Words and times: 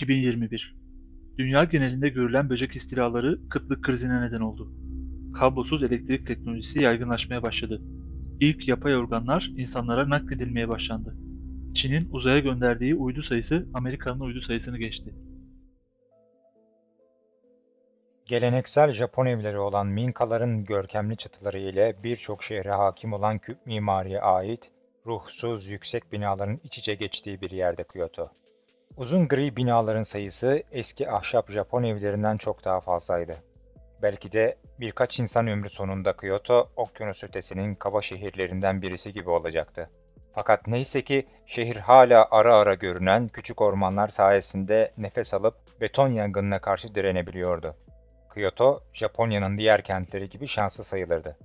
Yıl 0.00 0.08
2021. 0.08 0.76
Dünya 1.38 1.64
genelinde 1.64 2.08
görülen 2.08 2.50
böcek 2.50 2.76
istilaları 2.76 3.48
kıtlık 3.48 3.84
krizine 3.84 4.22
neden 4.22 4.40
oldu. 4.40 4.72
Kablosuz 5.34 5.82
elektrik 5.82 6.26
teknolojisi 6.26 6.82
yaygınlaşmaya 6.82 7.42
başladı. 7.42 7.82
İlk 8.40 8.68
yapay 8.68 8.96
organlar 8.96 9.50
insanlara 9.56 10.10
nakledilmeye 10.10 10.68
başlandı. 10.68 11.16
Çin'in 11.74 12.08
uzaya 12.10 12.38
gönderdiği 12.38 12.94
uydu 12.94 13.22
sayısı 13.22 13.66
Amerika'nın 13.74 14.20
uydu 14.20 14.40
sayısını 14.40 14.78
geçti. 14.78 15.14
Geleneksel 18.26 18.92
Japon 18.92 19.26
evleri 19.26 19.58
olan 19.58 19.86
Minkaların 19.86 20.64
görkemli 20.64 21.16
çatıları 21.16 21.58
ile 21.58 21.96
birçok 22.04 22.42
şehre 22.42 22.70
hakim 22.70 23.12
olan 23.12 23.38
küp 23.38 23.66
mimariye 23.66 24.20
ait 24.20 24.72
ruhsuz 25.06 25.68
yüksek 25.68 26.12
binaların 26.12 26.60
iç 26.64 26.78
içe 26.78 26.94
geçtiği 26.94 27.40
bir 27.40 27.50
yerde 27.50 27.84
Kyoto. 27.84 28.30
Uzun 28.98 29.28
gri 29.28 29.56
binaların 29.56 30.02
sayısı 30.02 30.62
eski 30.72 31.10
ahşap 31.10 31.50
Japon 31.50 31.82
evlerinden 31.82 32.36
çok 32.36 32.64
daha 32.64 32.80
fazlaydı. 32.80 33.36
Belki 34.02 34.32
de 34.32 34.56
birkaç 34.80 35.20
insan 35.20 35.46
ömrü 35.46 35.68
sonunda 35.68 36.16
Kyoto, 36.16 36.68
okyanus 36.76 37.24
ötesinin 37.24 37.74
kaba 37.74 38.02
şehirlerinden 38.02 38.82
birisi 38.82 39.12
gibi 39.12 39.30
olacaktı. 39.30 39.90
Fakat 40.34 40.66
neyse 40.66 41.02
ki 41.04 41.26
şehir 41.46 41.76
hala 41.76 42.28
ara 42.30 42.56
ara 42.56 42.74
görünen 42.74 43.28
küçük 43.28 43.60
ormanlar 43.60 44.08
sayesinde 44.08 44.92
nefes 44.96 45.34
alıp 45.34 45.54
beton 45.80 46.08
yangınına 46.08 46.58
karşı 46.58 46.94
direnebiliyordu. 46.94 47.76
Kyoto, 48.34 48.82
Japonya'nın 48.92 49.58
diğer 49.58 49.82
kentleri 49.82 50.28
gibi 50.28 50.46
şanslı 50.46 50.84
sayılırdı. 50.84 51.36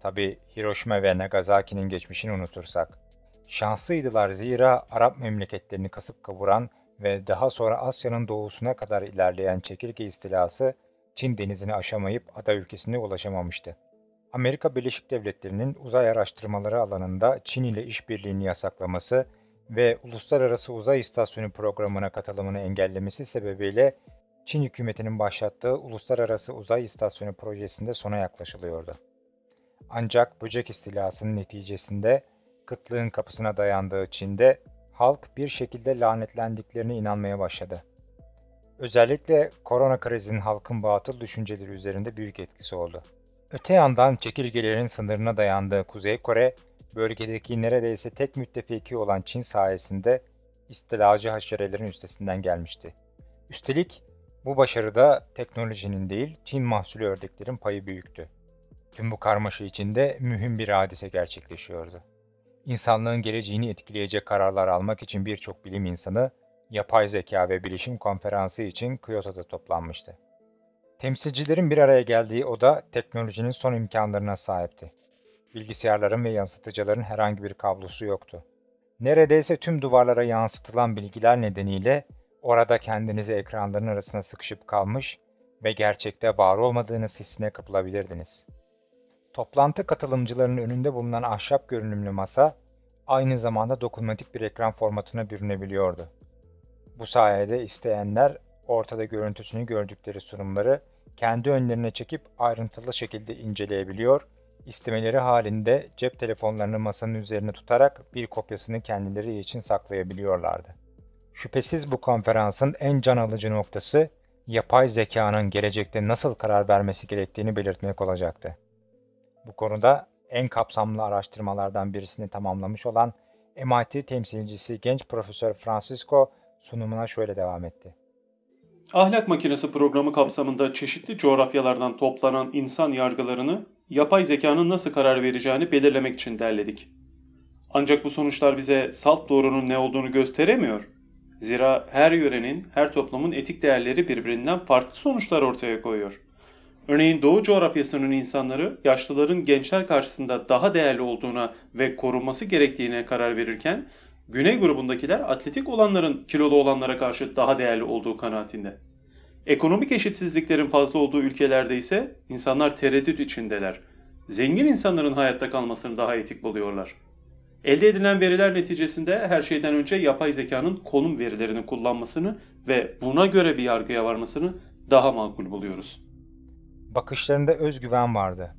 Tabi 0.00 0.38
Hiroşima 0.56 1.02
ve 1.02 1.18
Nagasaki'nin 1.18 1.88
geçmişini 1.88 2.32
unutursak. 2.32 2.98
Şanslıydılar 3.46 4.30
zira 4.30 4.82
Arap 4.90 5.18
memleketlerini 5.18 5.88
kasıp 5.88 6.22
kavuran 6.22 6.70
ve 7.00 7.26
daha 7.26 7.50
sonra 7.50 7.78
Asya'nın 7.78 8.28
doğusuna 8.28 8.76
kadar 8.76 9.02
ilerleyen 9.02 9.60
çekirge 9.60 10.04
istilası 10.04 10.74
Çin 11.14 11.38
denizini 11.38 11.74
aşamayıp 11.74 12.38
ada 12.38 12.54
ülkesine 12.54 12.98
ulaşamamıştı. 12.98 13.76
Amerika 14.32 14.74
Birleşik 14.74 15.10
Devletleri'nin 15.10 15.76
uzay 15.80 16.10
araştırmaları 16.10 16.80
alanında 16.80 17.40
Çin 17.44 17.64
ile 17.64 17.84
işbirliğini 17.84 18.44
yasaklaması 18.44 19.26
ve 19.70 19.98
Uluslararası 20.02 20.72
Uzay 20.72 21.00
İstasyonu 21.00 21.50
programına 21.50 22.10
katılımını 22.10 22.60
engellemesi 22.60 23.24
sebebiyle 23.24 23.94
Çin 24.44 24.62
hükümetinin 24.62 25.18
başlattığı 25.18 25.76
Uluslararası 25.76 26.54
Uzay 26.54 26.84
İstasyonu 26.84 27.32
projesinde 27.32 27.94
sona 27.94 28.16
yaklaşılıyordu. 28.16 28.98
Ancak 29.90 30.42
böcek 30.42 30.70
istilasının 30.70 31.36
neticesinde 31.36 32.22
kıtlığın 32.66 33.10
kapısına 33.10 33.56
dayandığı 33.56 34.06
Çin'de 34.06 34.60
halk 34.94 35.36
bir 35.36 35.48
şekilde 35.48 36.00
lanetlendiklerine 36.00 36.96
inanmaya 36.96 37.38
başladı. 37.38 37.84
Özellikle 38.78 39.50
korona 39.64 40.00
krizinin 40.00 40.40
halkın 40.40 40.82
batıl 40.82 41.20
düşünceleri 41.20 41.70
üzerinde 41.70 42.16
büyük 42.16 42.40
etkisi 42.40 42.76
oldu. 42.76 43.02
Öte 43.52 43.74
yandan 43.74 44.16
çekirgelerin 44.16 44.86
sınırına 44.86 45.36
dayandığı 45.36 45.84
Kuzey 45.84 46.18
Kore, 46.18 46.54
bölgedeki 46.94 47.62
neredeyse 47.62 48.10
tek 48.10 48.36
müttefiki 48.36 48.96
olan 48.96 49.22
Çin 49.22 49.40
sayesinde 49.40 50.22
istilacı 50.68 51.30
haşerelerin 51.30 51.86
üstesinden 51.86 52.42
gelmişti. 52.42 52.94
Üstelik 53.50 54.02
bu 54.44 54.56
başarıda 54.56 55.26
teknolojinin 55.34 56.10
değil, 56.10 56.36
Çin 56.44 56.62
mahsulü 56.62 57.06
ördeklerin 57.06 57.56
payı 57.56 57.86
büyüktü. 57.86 58.28
Tüm 58.92 59.10
bu 59.10 59.16
karmaşa 59.16 59.64
içinde 59.64 60.16
mühim 60.20 60.58
bir 60.58 60.68
hadise 60.68 61.08
gerçekleşiyordu. 61.08 62.02
İnsanlığın 62.66 63.22
geleceğini 63.22 63.70
etkileyecek 63.70 64.26
kararlar 64.26 64.68
almak 64.68 65.02
için 65.02 65.26
birçok 65.26 65.64
bilim 65.64 65.86
insanı 65.86 66.30
Yapay 66.70 67.08
Zeka 67.08 67.48
ve 67.48 67.64
Bilişim 67.64 67.98
Konferansı 67.98 68.62
için 68.62 68.96
Kyoto'da 68.96 69.42
toplanmıştı. 69.42 70.18
Temsilcilerin 70.98 71.70
bir 71.70 71.78
araya 71.78 72.02
geldiği 72.02 72.44
oda 72.44 72.82
teknolojinin 72.92 73.50
son 73.50 73.74
imkanlarına 73.74 74.36
sahipti. 74.36 74.92
Bilgisayarların 75.54 76.24
ve 76.24 76.30
yansıtıcıların 76.30 77.02
herhangi 77.02 77.42
bir 77.42 77.54
kablosu 77.54 78.04
yoktu. 78.04 78.44
Neredeyse 79.00 79.56
tüm 79.56 79.82
duvarlara 79.82 80.22
yansıtılan 80.22 80.96
bilgiler 80.96 81.40
nedeniyle 81.40 82.04
orada 82.42 82.78
kendinizi 82.78 83.32
ekranların 83.32 83.86
arasına 83.86 84.22
sıkışıp 84.22 84.66
kalmış 84.66 85.18
ve 85.64 85.72
gerçekte 85.72 86.36
var 86.36 86.56
olmadığınız 86.56 87.20
hissine 87.20 87.50
kapılabilirdiniz. 87.50 88.46
Toplantı 89.34 89.86
katılımcılarının 89.86 90.62
önünde 90.62 90.94
bulunan 90.94 91.22
ahşap 91.22 91.68
görünümlü 91.68 92.10
masa 92.10 92.54
aynı 93.06 93.38
zamanda 93.38 93.80
dokunmatik 93.80 94.34
bir 94.34 94.40
ekran 94.40 94.72
formatına 94.72 95.30
bürünebiliyordu. 95.30 96.08
Bu 96.98 97.06
sayede 97.06 97.62
isteyenler 97.62 98.38
ortada 98.68 99.04
görüntüsünü 99.04 99.66
gördükleri 99.66 100.20
sunumları 100.20 100.80
kendi 101.16 101.50
önlerine 101.50 101.90
çekip 101.90 102.22
ayrıntılı 102.38 102.92
şekilde 102.92 103.36
inceleyebiliyor, 103.36 104.26
istemeleri 104.66 105.18
halinde 105.18 105.86
cep 105.96 106.18
telefonlarını 106.18 106.78
masanın 106.78 107.14
üzerine 107.14 107.52
tutarak 107.52 108.14
bir 108.14 108.26
kopyasını 108.26 108.80
kendileri 108.80 109.38
için 109.38 109.60
saklayabiliyorlardı. 109.60 110.74
Şüphesiz 111.32 111.92
bu 111.92 112.00
konferansın 112.00 112.74
en 112.80 113.00
can 113.00 113.16
alıcı 113.16 113.50
noktası 113.50 114.08
yapay 114.46 114.88
zekanın 114.88 115.50
gelecekte 115.50 116.08
nasıl 116.08 116.34
karar 116.34 116.68
vermesi 116.68 117.06
gerektiğini 117.06 117.56
belirtmek 117.56 118.00
olacaktı. 118.00 118.58
Bu 119.46 119.52
konuda 119.52 120.06
en 120.30 120.48
kapsamlı 120.48 121.02
araştırmalardan 121.02 121.94
birisini 121.94 122.28
tamamlamış 122.28 122.86
olan 122.86 123.12
MIT 123.64 124.06
temsilcisi 124.06 124.80
genç 124.80 125.04
Profesör 125.08 125.54
Francisco 125.54 126.30
sunumuna 126.60 127.06
şöyle 127.06 127.36
devam 127.36 127.64
etti. 127.64 127.94
Ahlak 128.92 129.28
makinesi 129.28 129.72
programı 129.72 130.12
kapsamında 130.12 130.74
çeşitli 130.74 131.18
coğrafyalardan 131.18 131.96
toplanan 131.96 132.50
insan 132.52 132.92
yargılarını 132.92 133.66
yapay 133.90 134.24
zekanın 134.24 134.68
nasıl 134.68 134.92
karar 134.92 135.22
vereceğini 135.22 135.72
belirlemek 135.72 136.14
için 136.14 136.38
derledik. 136.38 136.88
Ancak 137.70 138.04
bu 138.04 138.10
sonuçlar 138.10 138.56
bize 138.56 138.92
salt 138.92 139.28
doğrunun 139.28 139.66
ne 139.66 139.78
olduğunu 139.78 140.12
gösteremiyor. 140.12 140.88
Zira 141.40 141.86
her 141.90 142.12
yörenin, 142.12 142.66
her 142.74 142.92
toplumun 142.92 143.32
etik 143.32 143.62
değerleri 143.62 144.08
birbirinden 144.08 144.58
farklı 144.58 144.94
sonuçlar 144.94 145.42
ortaya 145.42 145.82
koyuyor. 145.82 146.20
Örneğin 146.88 147.22
Doğu 147.22 147.42
coğrafyasının 147.42 148.10
insanları 148.10 148.78
yaşlıların 148.84 149.44
gençler 149.44 149.86
karşısında 149.86 150.48
daha 150.48 150.74
değerli 150.74 151.00
olduğuna 151.00 151.54
ve 151.74 151.96
korunması 151.96 152.44
gerektiğine 152.44 153.04
karar 153.04 153.36
verirken 153.36 153.86
Güney 154.28 154.58
grubundakiler 154.58 155.20
atletik 155.20 155.68
olanların 155.68 156.24
kilolu 156.28 156.56
olanlara 156.56 156.98
karşı 156.98 157.36
daha 157.36 157.58
değerli 157.58 157.82
olduğu 157.82 158.16
kanaatinde. 158.16 158.76
Ekonomik 159.46 159.92
eşitsizliklerin 159.92 160.66
fazla 160.66 160.98
olduğu 160.98 161.20
ülkelerde 161.20 161.76
ise 161.76 162.16
insanlar 162.28 162.76
tereddüt 162.76 163.20
içindeler. 163.20 163.80
Zengin 164.28 164.66
insanların 164.66 165.12
hayatta 165.12 165.50
kalmasını 165.50 165.96
daha 165.96 166.16
etik 166.16 166.42
buluyorlar. 166.42 166.94
Elde 167.64 167.88
edilen 167.88 168.20
veriler 168.20 168.54
neticesinde 168.54 169.28
her 169.28 169.42
şeyden 169.42 169.74
önce 169.74 169.96
yapay 169.96 170.32
zekanın 170.32 170.76
konum 170.76 171.18
verilerini 171.18 171.66
kullanmasını 171.66 172.38
ve 172.68 172.94
buna 173.00 173.26
göre 173.26 173.58
bir 173.58 173.62
yargıya 173.62 174.04
varmasını 174.04 174.54
daha 174.90 175.12
makul 175.12 175.50
buluyoruz. 175.50 176.00
Bakışlarında 176.94 177.54
özgüven 177.54 178.14
vardı. 178.14 178.54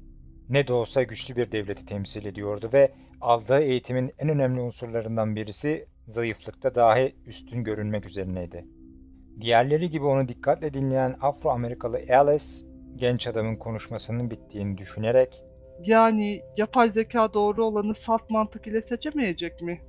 Ne 0.49 0.67
de 0.67 0.73
olsa 0.73 1.03
güçlü 1.03 1.35
bir 1.35 1.51
devleti 1.51 1.85
temsil 1.85 2.25
ediyordu 2.25 2.69
ve 2.73 2.91
aldığı 3.21 3.59
eğitimin 3.59 4.11
en 4.19 4.29
önemli 4.29 4.61
unsurlarından 4.61 5.35
birisi 5.35 5.87
zayıflıkta 6.07 6.75
dahi 6.75 7.15
üstün 7.25 7.63
görünmek 7.63 8.05
üzerineydi. 8.05 8.65
Diğerleri 9.41 9.89
gibi 9.89 10.05
onu 10.05 10.27
dikkatle 10.27 10.73
dinleyen 10.73 11.15
Afro-Amerikalı 11.21 11.99
Alice, 12.09 12.45
genç 12.95 13.27
adamın 13.27 13.55
konuşmasının 13.55 14.31
bittiğini 14.31 14.77
düşünerek 14.77 15.43
Yani 15.79 16.41
yapay 16.57 16.89
zeka 16.89 17.33
doğru 17.33 17.65
olanı 17.65 17.95
salt 17.95 18.29
mantık 18.29 18.67
ile 18.67 18.81
seçemeyecek 18.81 19.61
mi? 19.61 19.81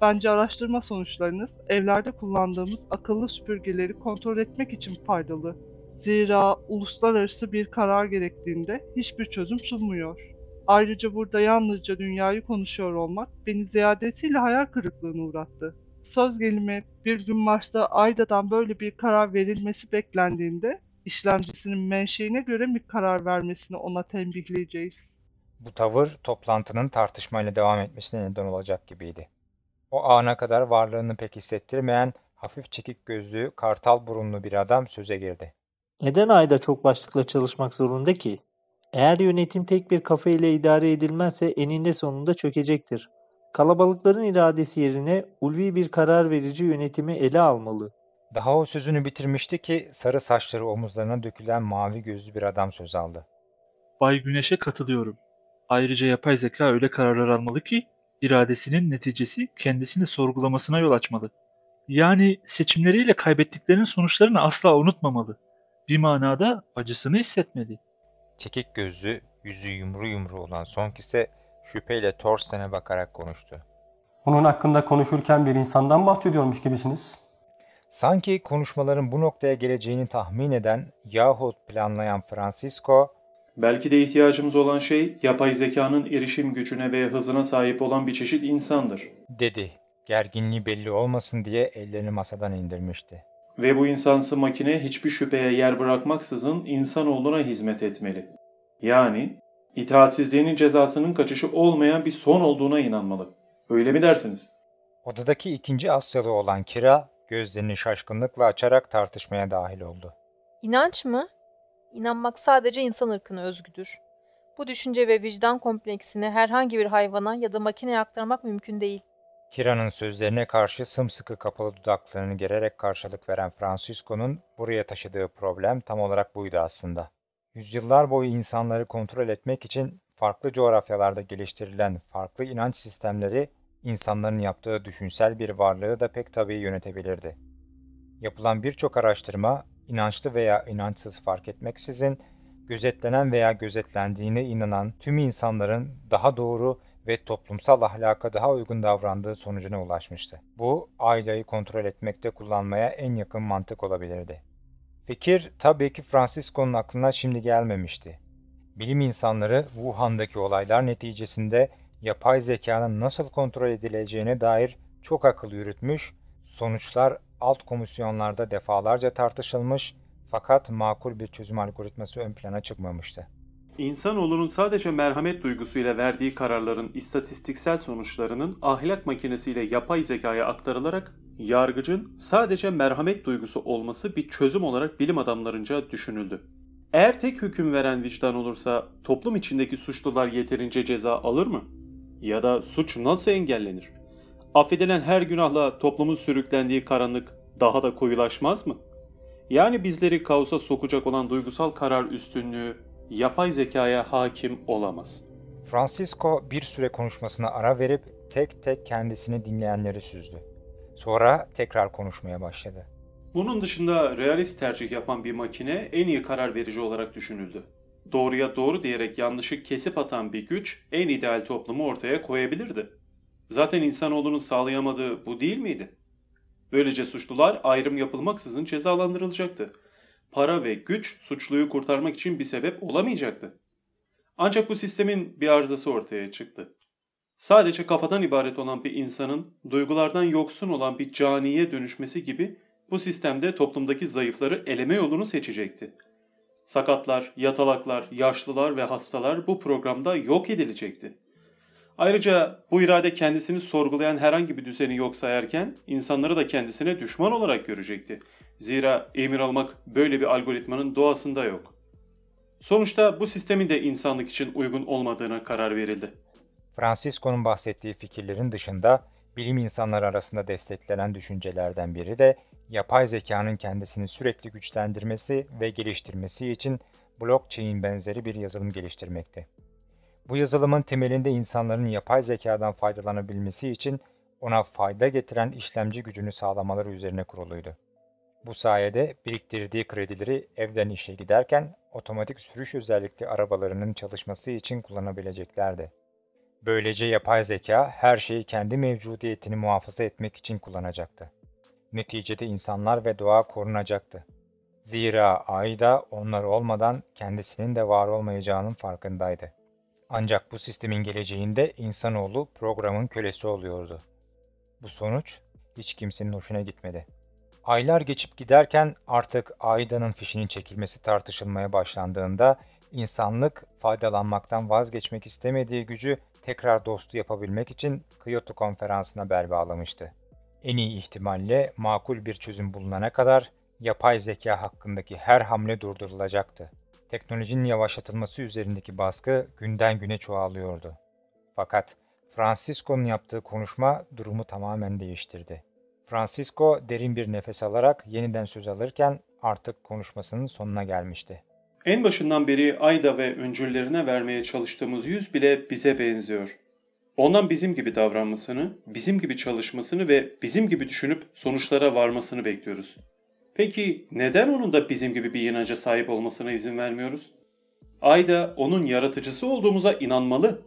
Bence 0.00 0.30
araştırma 0.30 0.80
sonuçlarınız 0.80 1.56
evlerde 1.68 2.10
kullandığımız 2.10 2.84
akıllı 2.90 3.28
süpürgeleri 3.28 3.98
kontrol 3.98 4.38
etmek 4.38 4.72
için 4.72 4.94
faydalı. 5.06 5.56
Zira 6.04 6.56
uluslararası 6.68 7.52
bir 7.52 7.70
karar 7.70 8.04
gerektiğinde 8.04 8.84
hiçbir 8.96 9.24
çözüm 9.24 9.60
sunmuyor. 9.60 10.20
Ayrıca 10.66 11.14
burada 11.14 11.40
yalnızca 11.40 11.98
dünyayı 11.98 12.42
konuşuyor 12.42 12.94
olmak 12.94 13.28
beni 13.46 13.66
ziyadesiyle 13.66 14.38
hayal 14.38 14.66
kırıklığına 14.66 15.22
uğrattı. 15.22 15.76
Söz 16.02 16.38
gelimi 16.38 16.84
bir 17.04 17.26
gün 17.26 17.36
Mars'ta 17.36 17.86
Ayda'dan 17.86 18.50
böyle 18.50 18.80
bir 18.80 18.90
karar 18.90 19.34
verilmesi 19.34 19.92
beklendiğinde 19.92 20.80
işlemcisinin 21.04 21.78
menşeine 21.78 22.40
göre 22.40 22.74
bir 22.74 22.82
karar 22.88 23.24
vermesini 23.24 23.76
ona 23.76 24.02
tembihleyeceğiz. 24.02 25.14
bu 25.60 25.72
tavır 25.72 26.16
toplantının 26.24 26.88
tartışmayla 26.88 27.54
devam 27.54 27.78
etmesine 27.78 28.30
neden 28.30 28.46
olacak 28.46 28.86
gibiydi. 28.86 29.28
O 29.90 30.04
ana 30.04 30.36
kadar 30.36 30.60
varlığını 30.62 31.16
pek 31.16 31.36
hissettirmeyen 31.36 32.12
hafif 32.34 32.70
çekik 32.72 33.06
gözlü, 33.06 33.52
kartal 33.56 34.06
burunlu 34.06 34.44
bir 34.44 34.52
adam 34.52 34.88
söze 34.88 35.16
girdi. 35.18 35.54
Neden 36.02 36.28
ayda 36.28 36.58
çok 36.58 36.84
başlıkla 36.84 37.24
çalışmak 37.24 37.74
zorunda 37.74 38.12
ki? 38.14 38.38
Eğer 38.92 39.18
yönetim 39.18 39.64
tek 39.64 39.90
bir 39.90 40.00
kafa 40.00 40.30
ile 40.30 40.54
idare 40.54 40.92
edilmezse 40.92 41.46
eninde 41.46 41.92
sonunda 41.92 42.34
çökecektir. 42.34 43.10
Kalabalıkların 43.52 44.22
iradesi 44.22 44.80
yerine 44.80 45.24
ulvi 45.40 45.74
bir 45.74 45.88
karar 45.88 46.30
verici 46.30 46.64
yönetimi 46.64 47.12
ele 47.14 47.40
almalı. 47.40 47.90
Daha 48.34 48.58
o 48.58 48.64
sözünü 48.64 49.04
bitirmişti 49.04 49.58
ki 49.58 49.88
sarı 49.92 50.20
saçları 50.20 50.66
omuzlarına 50.66 51.22
dökülen 51.22 51.62
mavi 51.62 52.02
gözlü 52.02 52.34
bir 52.34 52.42
adam 52.42 52.72
söz 52.72 52.94
aldı. 52.94 53.26
Bay 54.00 54.22
Güneş'e 54.22 54.56
katılıyorum. 54.56 55.16
Ayrıca 55.68 56.06
yapay 56.06 56.36
zeka 56.36 56.64
öyle 56.64 56.90
kararlar 56.90 57.28
almalı 57.28 57.60
ki 57.60 57.86
iradesinin 58.22 58.90
neticesi 58.90 59.48
kendisini 59.56 60.06
sorgulamasına 60.06 60.78
yol 60.78 60.92
açmalı. 60.92 61.30
Yani 61.88 62.40
seçimleriyle 62.46 63.12
kaybettiklerinin 63.12 63.84
sonuçlarını 63.84 64.40
asla 64.40 64.76
unutmamalı. 64.76 65.36
Bir 65.88 65.98
manada 65.98 66.62
acısını 66.76 67.16
hissetmeli. 67.16 67.78
Çekik 68.38 68.74
gözlü, 68.74 69.20
yüzü 69.44 69.68
yumru 69.68 70.06
yumru 70.06 70.40
olan 70.40 70.64
Song 70.64 70.98
ise 70.98 71.26
şüpheyle 71.64 72.12
Thorsten'e 72.12 72.72
bakarak 72.72 73.14
konuştu. 73.14 73.62
Onun 74.26 74.44
hakkında 74.44 74.84
konuşurken 74.84 75.46
bir 75.46 75.54
insandan 75.54 76.06
bahsediyormuş 76.06 76.62
gibisiniz. 76.62 77.18
Sanki 77.88 78.42
konuşmaların 78.42 79.12
bu 79.12 79.20
noktaya 79.20 79.54
geleceğini 79.54 80.06
tahmin 80.06 80.52
eden 80.52 80.86
yahut 81.10 81.68
planlayan 81.68 82.20
Francisco, 82.20 83.14
Belki 83.56 83.90
de 83.90 84.02
ihtiyacımız 84.02 84.56
olan 84.56 84.78
şey 84.78 85.18
yapay 85.22 85.54
zekanın 85.54 86.06
erişim 86.06 86.54
gücüne 86.54 86.92
ve 86.92 87.06
hızına 87.06 87.44
sahip 87.44 87.82
olan 87.82 88.06
bir 88.06 88.12
çeşit 88.12 88.44
insandır. 88.44 89.08
dedi. 89.28 89.70
Gerginliği 90.06 90.66
belli 90.66 90.90
olmasın 90.90 91.44
diye 91.44 91.64
ellerini 91.64 92.10
masadan 92.10 92.54
indirmişti. 92.54 93.24
Ve 93.58 93.76
bu 93.78 93.86
insansı 93.86 94.36
makine 94.36 94.84
hiçbir 94.84 95.10
şüpheye 95.10 95.52
yer 95.52 95.78
bırakmaksızın 95.78 96.64
insanoğluna 96.64 97.38
hizmet 97.38 97.82
etmeli. 97.82 98.30
Yani 98.82 99.38
itaatsizliğinin 99.76 100.56
cezasının 100.56 101.14
kaçışı 101.14 101.52
olmayan 101.52 102.04
bir 102.04 102.10
son 102.10 102.40
olduğuna 102.40 102.80
inanmalı. 102.80 103.34
Öyle 103.70 103.92
mi 103.92 104.02
dersiniz? 104.02 104.48
Odadaki 105.04 105.54
ikinci 105.54 105.92
Asyalı 105.92 106.30
olan 106.30 106.62
Kira, 106.62 107.08
gözlerini 107.28 107.76
şaşkınlıkla 107.76 108.44
açarak 108.44 108.90
tartışmaya 108.90 109.50
dahil 109.50 109.80
oldu. 109.80 110.12
İnanç 110.62 111.04
mı? 111.04 111.28
İnanmak 111.92 112.38
sadece 112.38 112.82
insan 112.82 113.08
ırkına 113.08 113.42
özgüdür. 113.42 113.98
Bu 114.58 114.66
düşünce 114.66 115.08
ve 115.08 115.22
vicdan 115.22 115.58
kompleksini 115.58 116.30
herhangi 116.30 116.78
bir 116.78 116.86
hayvana 116.86 117.34
ya 117.34 117.52
da 117.52 117.60
makineye 117.60 117.98
aktarmak 117.98 118.44
mümkün 118.44 118.80
değil. 118.80 119.00
Kira'nın 119.54 119.88
sözlerine 119.88 120.46
karşı 120.46 120.86
sımsıkı 120.86 121.36
kapalı 121.36 121.76
dudaklarını 121.76 122.34
gererek 122.34 122.78
karşılık 122.78 123.28
veren 123.28 123.50
Francisco'nun 123.50 124.40
buraya 124.58 124.86
taşıdığı 124.86 125.28
problem 125.28 125.80
tam 125.80 126.00
olarak 126.00 126.34
buydu 126.34 126.58
aslında. 126.58 127.10
Yüzyıllar 127.54 128.10
boyu 128.10 128.28
insanları 128.28 128.86
kontrol 128.86 129.28
etmek 129.28 129.64
için 129.64 130.00
farklı 130.16 130.52
coğrafyalarda 130.52 131.20
geliştirilen 131.20 132.00
farklı 132.08 132.44
inanç 132.44 132.76
sistemleri 132.76 133.50
insanların 133.82 134.38
yaptığı 134.38 134.84
düşünsel 134.84 135.38
bir 135.38 135.50
varlığı 135.50 136.00
da 136.00 136.08
pek 136.08 136.32
tabii 136.32 136.56
yönetebilirdi. 136.56 137.36
Yapılan 138.20 138.62
birçok 138.62 138.96
araştırma 138.96 139.64
inançlı 139.88 140.34
veya 140.34 140.62
inançsız 140.62 141.22
fark 141.22 141.48
etmeksizin 141.48 142.18
gözetlenen 142.68 143.32
veya 143.32 143.52
gözetlendiğine 143.52 144.44
inanan 144.44 144.92
tüm 145.00 145.18
insanların 145.18 145.96
daha 146.10 146.36
doğru 146.36 146.80
ve 147.06 147.24
toplumsal 147.24 147.82
ahlaka 147.82 148.32
daha 148.32 148.50
uygun 148.50 148.82
davrandığı 148.82 149.36
sonucuna 149.36 149.82
ulaşmıştı. 149.82 150.40
Bu, 150.58 150.90
aileyi 150.98 151.44
kontrol 151.44 151.84
etmekte 151.84 152.30
kullanmaya 152.30 152.88
en 152.88 153.14
yakın 153.14 153.42
mantık 153.42 153.82
olabilirdi. 153.82 154.42
Fikir 155.06 155.52
tabii 155.58 155.92
ki 155.92 156.02
Francisco'nun 156.02 156.72
aklına 156.72 157.12
şimdi 157.12 157.42
gelmemişti. 157.42 158.18
Bilim 158.76 159.00
insanları 159.00 159.64
Wuhan'daki 159.74 160.38
olaylar 160.38 160.86
neticesinde 160.86 161.70
yapay 162.02 162.40
zekanın 162.40 163.00
nasıl 163.00 163.28
kontrol 163.28 163.70
edileceğine 163.70 164.40
dair 164.40 164.78
çok 165.02 165.24
akıl 165.24 165.52
yürütmüş, 165.52 166.14
sonuçlar 166.42 167.18
alt 167.40 167.62
komisyonlarda 167.62 168.50
defalarca 168.50 169.10
tartışılmış 169.10 169.94
fakat 170.30 170.70
makul 170.70 171.18
bir 171.18 171.26
çözüm 171.26 171.58
algoritması 171.58 172.20
ön 172.20 172.32
plana 172.32 172.60
çıkmamıştı. 172.60 173.28
İnsanoğlunun 173.78 174.46
sadece 174.46 174.90
merhamet 174.90 175.42
duygusuyla 175.42 175.96
verdiği 175.96 176.34
kararların 176.34 176.90
istatistiksel 176.94 177.78
sonuçlarının 177.78 178.56
ahlak 178.62 179.06
makinesiyle 179.06 179.62
yapay 179.62 180.02
zekaya 180.02 180.46
aktarılarak 180.46 181.14
yargıcın 181.38 182.12
sadece 182.18 182.70
merhamet 182.70 183.24
duygusu 183.24 183.60
olması 183.60 184.16
bir 184.16 184.28
çözüm 184.28 184.64
olarak 184.64 185.00
bilim 185.00 185.18
adamlarınca 185.18 185.90
düşünüldü. 185.90 186.42
Eğer 186.92 187.20
tek 187.20 187.42
hüküm 187.42 187.72
veren 187.72 188.02
vicdan 188.02 188.34
olursa 188.34 188.86
toplum 189.04 189.36
içindeki 189.36 189.76
suçlular 189.76 190.28
yeterince 190.28 190.84
ceza 190.84 191.18
alır 191.18 191.46
mı? 191.46 191.64
Ya 192.20 192.42
da 192.42 192.62
suç 192.62 192.96
nasıl 192.96 193.30
engellenir? 193.30 193.90
Affedilen 194.54 195.00
her 195.00 195.22
günahla 195.22 195.78
toplumun 195.78 196.14
sürüklendiği 196.14 196.84
karanlık 196.84 197.34
daha 197.60 197.82
da 197.82 197.94
koyulaşmaz 197.94 198.66
mı? 198.66 198.76
Yani 199.50 199.84
bizleri 199.84 200.22
kaosa 200.22 200.58
sokacak 200.58 201.06
olan 201.06 201.30
duygusal 201.30 201.70
karar 201.70 202.04
üstünlüğü 202.04 202.76
yapay 203.10 203.52
zekaya 203.52 204.12
hakim 204.12 204.60
olamaz. 204.66 205.24
Francisco 205.64 206.50
bir 206.50 206.62
süre 206.62 206.88
konuşmasına 206.88 207.48
ara 207.50 207.78
verip 207.78 208.02
tek 208.30 208.62
tek 208.62 208.86
kendisini 208.86 209.44
dinleyenleri 209.44 210.00
süzdü. 210.00 210.42
Sonra 210.96 211.48
tekrar 211.54 211.92
konuşmaya 211.92 212.40
başladı. 212.40 212.86
Bunun 213.34 213.60
dışında 213.60 214.16
realist 214.16 214.60
tercih 214.60 214.90
yapan 214.90 215.24
bir 215.24 215.32
makine 215.32 215.72
en 215.92 216.08
iyi 216.08 216.22
karar 216.22 216.54
verici 216.54 216.80
olarak 216.80 217.14
düşünüldü. 217.14 217.62
Doğruya 218.12 218.56
doğru 218.56 218.82
diyerek 218.82 219.18
yanlışı 219.18 219.62
kesip 219.62 219.98
atan 219.98 220.32
bir 220.32 220.46
güç 220.46 220.82
en 220.92 221.08
ideal 221.08 221.44
toplumu 221.44 221.86
ortaya 221.86 222.22
koyabilirdi. 222.22 222.90
Zaten 223.50 223.82
insanoğlunun 223.82 224.38
sağlayamadığı 224.38 225.26
bu 225.26 225.40
değil 225.40 225.58
miydi? 225.58 225.94
Böylece 226.72 227.06
suçlular 227.06 227.60
ayrım 227.64 227.96
yapılmaksızın 227.96 228.64
cezalandırılacaktı. 228.64 229.72
Para 230.34 230.64
ve 230.64 230.74
güç 230.74 231.18
suçluyu 231.22 231.68
kurtarmak 231.68 232.14
için 232.14 232.38
bir 232.38 232.44
sebep 232.44 232.82
olamayacaktı. 232.82 233.58
Ancak 234.36 234.70
bu 234.70 234.76
sistemin 234.76 235.40
bir 235.40 235.48
arızası 235.48 235.90
ortaya 235.90 236.30
çıktı. 236.30 236.74
Sadece 237.36 237.86
kafadan 237.86 238.22
ibaret 238.22 238.58
olan 238.58 238.84
bir 238.84 238.90
insanın 238.90 239.54
duygulardan 239.70 240.22
yoksun 240.22 240.68
olan 240.68 240.98
bir 240.98 241.12
caniye 241.12 241.72
dönüşmesi 241.72 242.24
gibi 242.24 242.56
bu 242.90 242.98
sistemde 242.98 243.54
toplumdaki 243.54 244.08
zayıfları 244.08 244.62
eleme 244.66 244.94
yolunu 244.94 245.26
seçecekti. 245.26 245.94
Sakatlar, 246.64 247.32
yatalaklar, 247.36 248.04
yaşlılar 248.12 248.76
ve 248.76 248.82
hastalar 248.82 249.46
bu 249.46 249.60
programda 249.60 250.16
yok 250.16 250.50
edilecekti. 250.50 251.18
Ayrıca 251.98 252.60
bu 252.70 252.82
irade 252.82 253.14
kendisini 253.14 253.60
sorgulayan 253.60 254.18
herhangi 254.18 254.58
bir 254.58 254.64
düzeni 254.64 254.96
yok 254.96 255.16
sayarken 255.16 255.76
insanları 255.86 256.36
da 256.36 256.46
kendisine 256.46 257.00
düşman 257.00 257.32
olarak 257.32 257.66
görecekti. 257.66 258.20
Zira 258.58 259.10
emir 259.14 259.38
almak 259.38 259.76
böyle 259.86 260.20
bir 260.20 260.26
algoritmanın 260.26 260.94
doğasında 260.94 261.44
yok. 261.44 261.74
Sonuçta 262.60 263.20
bu 263.20 263.26
sistemin 263.26 263.68
de 263.68 263.82
insanlık 263.82 264.30
için 264.30 264.52
uygun 264.54 264.86
olmadığına 264.86 265.42
karar 265.42 265.76
verildi. 265.76 266.14
Francisco'nun 266.76 267.44
bahsettiği 267.44 267.94
fikirlerin 267.94 268.52
dışında 268.52 269.04
bilim 269.36 269.58
insanları 269.58 270.06
arasında 270.06 270.48
desteklenen 270.48 271.14
düşüncelerden 271.14 271.94
biri 271.94 272.18
de 272.18 272.36
yapay 272.70 273.06
zekanın 273.06 273.56
kendisini 273.56 274.08
sürekli 274.08 274.50
güçlendirmesi 274.50 275.46
ve 275.60 275.70
geliştirmesi 275.70 276.50
için 276.50 276.80
blockchain 277.20 277.82
benzeri 277.82 278.24
bir 278.24 278.34
yazılım 278.34 278.72
geliştirmekti. 278.72 279.46
Bu 280.28 280.36
yazılımın 280.36 280.82
temelinde 280.82 281.30
insanların 281.30 281.86
yapay 281.86 282.22
zekadan 282.22 282.72
faydalanabilmesi 282.72 283.70
için 283.70 284.00
ona 284.40 284.62
fayda 284.62 285.08
getiren 285.08 285.52
işlemci 285.52 286.02
gücünü 286.02 286.32
sağlamaları 286.32 286.90
üzerine 286.90 287.24
kuruluydu. 287.24 287.76
Bu 288.46 288.54
sayede 288.54 289.14
biriktirdiği 289.26 289.84
kredileri 289.84 290.48
evden 290.56 290.88
işe 290.88 291.14
giderken 291.14 291.76
otomatik 291.92 292.40
sürüş 292.40 292.74
özellikli 292.74 293.28
arabalarının 293.28 293.92
çalışması 293.92 294.50
için 294.50 294.82
kullanabileceklerdi. 294.82 295.92
Böylece 296.62 297.04
yapay 297.04 297.44
zeka 297.44 297.88
her 297.88 298.16
şeyi 298.16 298.44
kendi 298.44 298.76
mevcudiyetini 298.76 299.56
muhafaza 299.56 300.04
etmek 300.04 300.36
için 300.36 300.58
kullanacaktı. 300.58 301.32
Neticede 301.92 302.46
insanlar 302.46 303.04
ve 303.04 303.18
doğa 303.18 303.42
korunacaktı. 303.42 304.26
Zira 304.82 305.36
ayda 305.46 306.04
onlar 306.10 306.44
olmadan 306.44 307.02
kendisinin 307.14 307.76
de 307.76 307.88
var 307.88 308.08
olmayacağının 308.08 308.74
farkındaydı. 308.74 309.63
Ancak 310.10 310.52
bu 310.52 310.58
sistemin 310.58 311.02
geleceğinde 311.02 311.72
insanoğlu 311.76 312.48
programın 312.54 313.06
kölesi 313.06 313.46
oluyordu. 313.46 314.02
Bu 314.82 314.88
sonuç 314.88 315.40
hiç 315.76 315.94
kimsenin 315.94 316.32
hoşuna 316.32 316.60
gitmedi. 316.60 317.06
Aylar 317.64 318.00
geçip 318.00 318.36
giderken 318.36 318.94
artık 319.06 319.52
Aida'nın 319.60 320.12
fişinin 320.12 320.46
çekilmesi 320.46 321.02
tartışılmaya 321.02 321.72
başlandığında 321.72 322.56
insanlık 322.92 323.64
faydalanmaktan 323.78 324.70
vazgeçmek 324.70 325.26
istemediği 325.26 325.86
gücü 325.86 326.18
tekrar 326.42 326.84
dostu 326.84 327.16
yapabilmek 327.16 327.70
için 327.70 328.04
Kyoto 328.24 328.54
konferansına 328.54 329.30
bel 329.30 329.50
bağlamıştı. 329.50 330.14
En 330.64 330.76
iyi 330.76 330.98
ihtimalle 330.98 331.72
makul 331.76 332.24
bir 332.24 332.34
çözüm 332.34 332.74
bulunana 332.74 333.10
kadar 333.10 333.52
yapay 333.80 334.20
zeka 334.20 334.62
hakkındaki 334.62 335.16
her 335.16 335.40
hamle 335.40 335.80
durdurulacaktı. 335.80 336.70
Teknolojinin 337.14 337.64
yavaşlatılması 337.64 338.42
üzerindeki 338.42 338.98
baskı 338.98 339.46
günden 339.58 339.98
güne 339.98 340.18
çoğalıyordu. 340.18 340.92
Fakat 341.56 341.96
Francisco'nun 342.30 343.04
yaptığı 343.04 343.40
konuşma 343.40 344.04
durumu 344.16 344.44
tamamen 344.44 345.00
değiştirdi. 345.00 345.62
Francisco 346.06 346.80
derin 346.88 347.16
bir 347.16 347.32
nefes 347.32 347.62
alarak 347.62 348.04
yeniden 348.06 348.44
söz 348.44 348.68
alırken 348.68 349.20
artık 349.42 349.84
konuşmasının 349.84 350.46
sonuna 350.46 350.84
gelmişti. 350.84 351.42
En 351.84 352.04
başından 352.04 352.48
beri 352.48 352.78
Ayda 352.78 353.18
ve 353.18 353.36
öncüllerine 353.36 354.06
vermeye 354.06 354.42
çalıştığımız 354.42 355.06
yüz 355.06 355.34
bile 355.34 355.70
bize 355.70 355.98
benziyor. 355.98 356.58
Ondan 357.16 357.50
bizim 357.50 357.74
gibi 357.74 357.94
davranmasını, 357.94 358.78
bizim 358.86 359.20
gibi 359.20 359.36
çalışmasını 359.36 360.08
ve 360.08 360.32
bizim 360.42 360.68
gibi 360.68 360.88
düşünüp 360.88 361.22
sonuçlara 361.34 361.94
varmasını 361.94 362.44
bekliyoruz. 362.44 362.96
Peki 363.54 364.06
neden 364.12 364.48
onun 364.48 364.72
da 364.72 364.88
bizim 364.88 365.14
gibi 365.14 365.34
bir 365.34 365.50
inanca 365.50 365.76
sahip 365.76 366.10
olmasına 366.10 366.52
izin 366.52 366.78
vermiyoruz? 366.78 367.30
Ayda 368.02 368.54
onun 368.56 368.84
yaratıcısı 368.84 369.46
olduğumuza 369.46 369.92
inanmalı. 369.92 370.62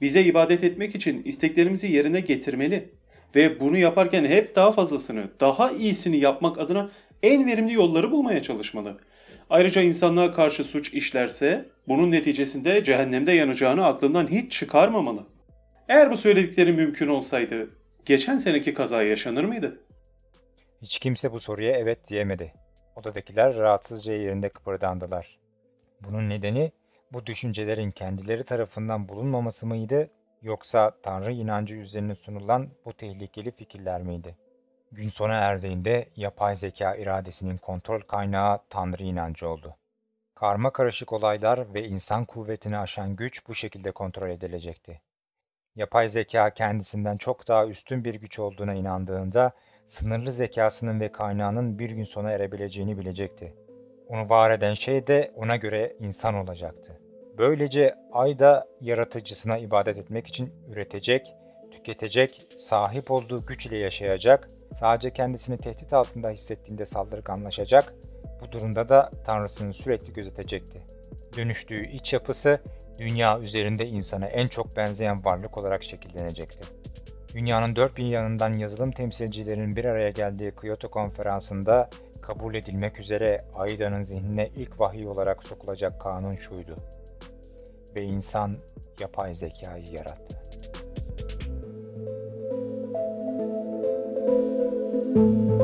Bize 0.00 0.22
ibadet 0.22 0.64
etmek 0.64 0.94
için 0.94 1.22
isteklerimizi 1.24 1.86
yerine 1.92 2.20
getirmeli 2.20 2.88
ve 3.34 3.60
bunu 3.60 3.76
yaparken 3.76 4.24
hep 4.24 4.56
daha 4.56 4.72
fazlasını, 4.72 5.30
daha 5.40 5.70
iyisini 5.70 6.16
yapmak 6.16 6.58
adına 6.58 6.90
en 7.22 7.46
verimli 7.46 7.72
yolları 7.72 8.10
bulmaya 8.10 8.42
çalışmalı. 8.42 8.98
Ayrıca 9.50 9.82
insanlığa 9.82 10.32
karşı 10.32 10.64
suç 10.64 10.94
işlerse 10.94 11.68
bunun 11.88 12.10
neticesinde 12.10 12.84
cehennemde 12.84 13.32
yanacağını 13.32 13.86
aklından 13.86 14.30
hiç 14.30 14.52
çıkarmamalı. 14.52 15.26
Eğer 15.88 16.10
bu 16.10 16.16
söyledikleri 16.16 16.72
mümkün 16.72 17.08
olsaydı 17.08 17.70
geçen 18.04 18.38
seneki 18.38 18.74
kaza 18.74 19.02
yaşanır 19.02 19.44
mıydı? 19.44 19.80
Hiç 20.84 20.98
kimse 20.98 21.32
bu 21.32 21.40
soruya 21.40 21.72
evet 21.76 22.08
diyemedi. 22.08 22.52
Odadakiler 22.96 23.56
rahatsızca 23.56 24.12
yerinde 24.12 24.48
kıpırdandılar. 24.48 25.38
Bunun 26.00 26.28
nedeni 26.28 26.72
bu 27.12 27.26
düşüncelerin 27.26 27.90
kendileri 27.90 28.44
tarafından 28.44 29.08
bulunmaması 29.08 29.66
mıydı 29.66 30.10
yoksa 30.42 30.90
Tanrı 31.02 31.32
inancı 31.32 31.74
üzerine 31.74 32.14
sunulan 32.14 32.68
bu 32.84 32.92
tehlikeli 32.92 33.50
fikirler 33.50 34.02
miydi? 34.02 34.36
Gün 34.92 35.08
sona 35.08 35.34
erdiğinde 35.34 36.08
yapay 36.16 36.56
zeka 36.56 36.96
iradesinin 36.96 37.56
kontrol 37.56 38.00
kaynağı 38.00 38.58
Tanrı 38.70 39.02
inancı 39.02 39.48
oldu. 39.48 39.76
Karma 40.34 40.72
karışık 40.72 41.12
olaylar 41.12 41.74
ve 41.74 41.88
insan 41.88 42.24
kuvvetini 42.24 42.78
aşan 42.78 43.16
güç 43.16 43.48
bu 43.48 43.54
şekilde 43.54 43.90
kontrol 43.90 44.30
edilecekti. 44.30 45.00
Yapay 45.76 46.08
zeka 46.08 46.50
kendisinden 46.50 47.16
çok 47.16 47.48
daha 47.48 47.66
üstün 47.66 48.04
bir 48.04 48.14
güç 48.14 48.38
olduğuna 48.38 48.74
inandığında 48.74 49.52
sınırlı 49.86 50.32
zekasının 50.32 51.00
ve 51.00 51.12
kaynağının 51.12 51.78
bir 51.78 51.90
gün 51.90 52.04
sona 52.04 52.30
erebileceğini 52.30 52.98
bilecekti. 52.98 53.54
Onu 54.08 54.28
var 54.28 54.50
eden 54.50 54.74
şey 54.74 55.06
de 55.06 55.32
ona 55.36 55.56
göre 55.56 55.96
insan 56.00 56.34
olacaktı. 56.34 57.00
Böylece 57.38 57.94
Ayda 58.12 58.68
yaratıcısına 58.80 59.58
ibadet 59.58 59.98
etmek 59.98 60.26
için 60.26 60.52
üretecek, 60.68 61.34
tüketecek, 61.70 62.46
sahip 62.56 63.10
olduğu 63.10 63.46
güç 63.46 63.66
ile 63.66 63.76
yaşayacak, 63.76 64.48
sadece 64.72 65.10
kendisini 65.12 65.58
tehdit 65.58 65.92
altında 65.92 66.30
hissettiğinde 66.30 66.86
saldırganlaşacak, 66.86 67.94
bu 68.40 68.52
durumda 68.52 68.88
da 68.88 69.10
Tanrısını 69.24 69.72
sürekli 69.72 70.12
gözetecekti. 70.12 70.82
Dönüştüğü 71.36 71.86
iç 71.86 72.12
yapısı 72.12 72.60
dünya 72.98 73.40
üzerinde 73.40 73.86
insana 73.86 74.26
en 74.26 74.48
çok 74.48 74.76
benzeyen 74.76 75.24
varlık 75.24 75.58
olarak 75.58 75.82
şekillenecekti. 75.82 76.83
Dünyanın 77.34 77.76
dört 77.76 77.96
bir 77.96 78.04
yanından 78.04 78.52
yazılım 78.52 78.92
temsilcilerinin 78.92 79.76
bir 79.76 79.84
araya 79.84 80.10
geldiği 80.10 80.52
Kyoto 80.60 80.90
konferansında 80.90 81.90
kabul 82.22 82.54
edilmek 82.54 83.00
üzere 83.00 83.40
Aida'nın 83.54 84.02
zihnine 84.02 84.50
ilk 84.56 84.80
vahiy 84.80 85.06
olarak 85.06 85.44
sokulacak 85.44 86.00
kanun 86.00 86.32
şuydu. 86.32 86.76
Ve 87.94 88.02
insan 88.02 88.56
yapay 89.00 89.34
zekayı 89.34 89.86
yarattı. 89.86 90.42
Müzik 95.14 95.63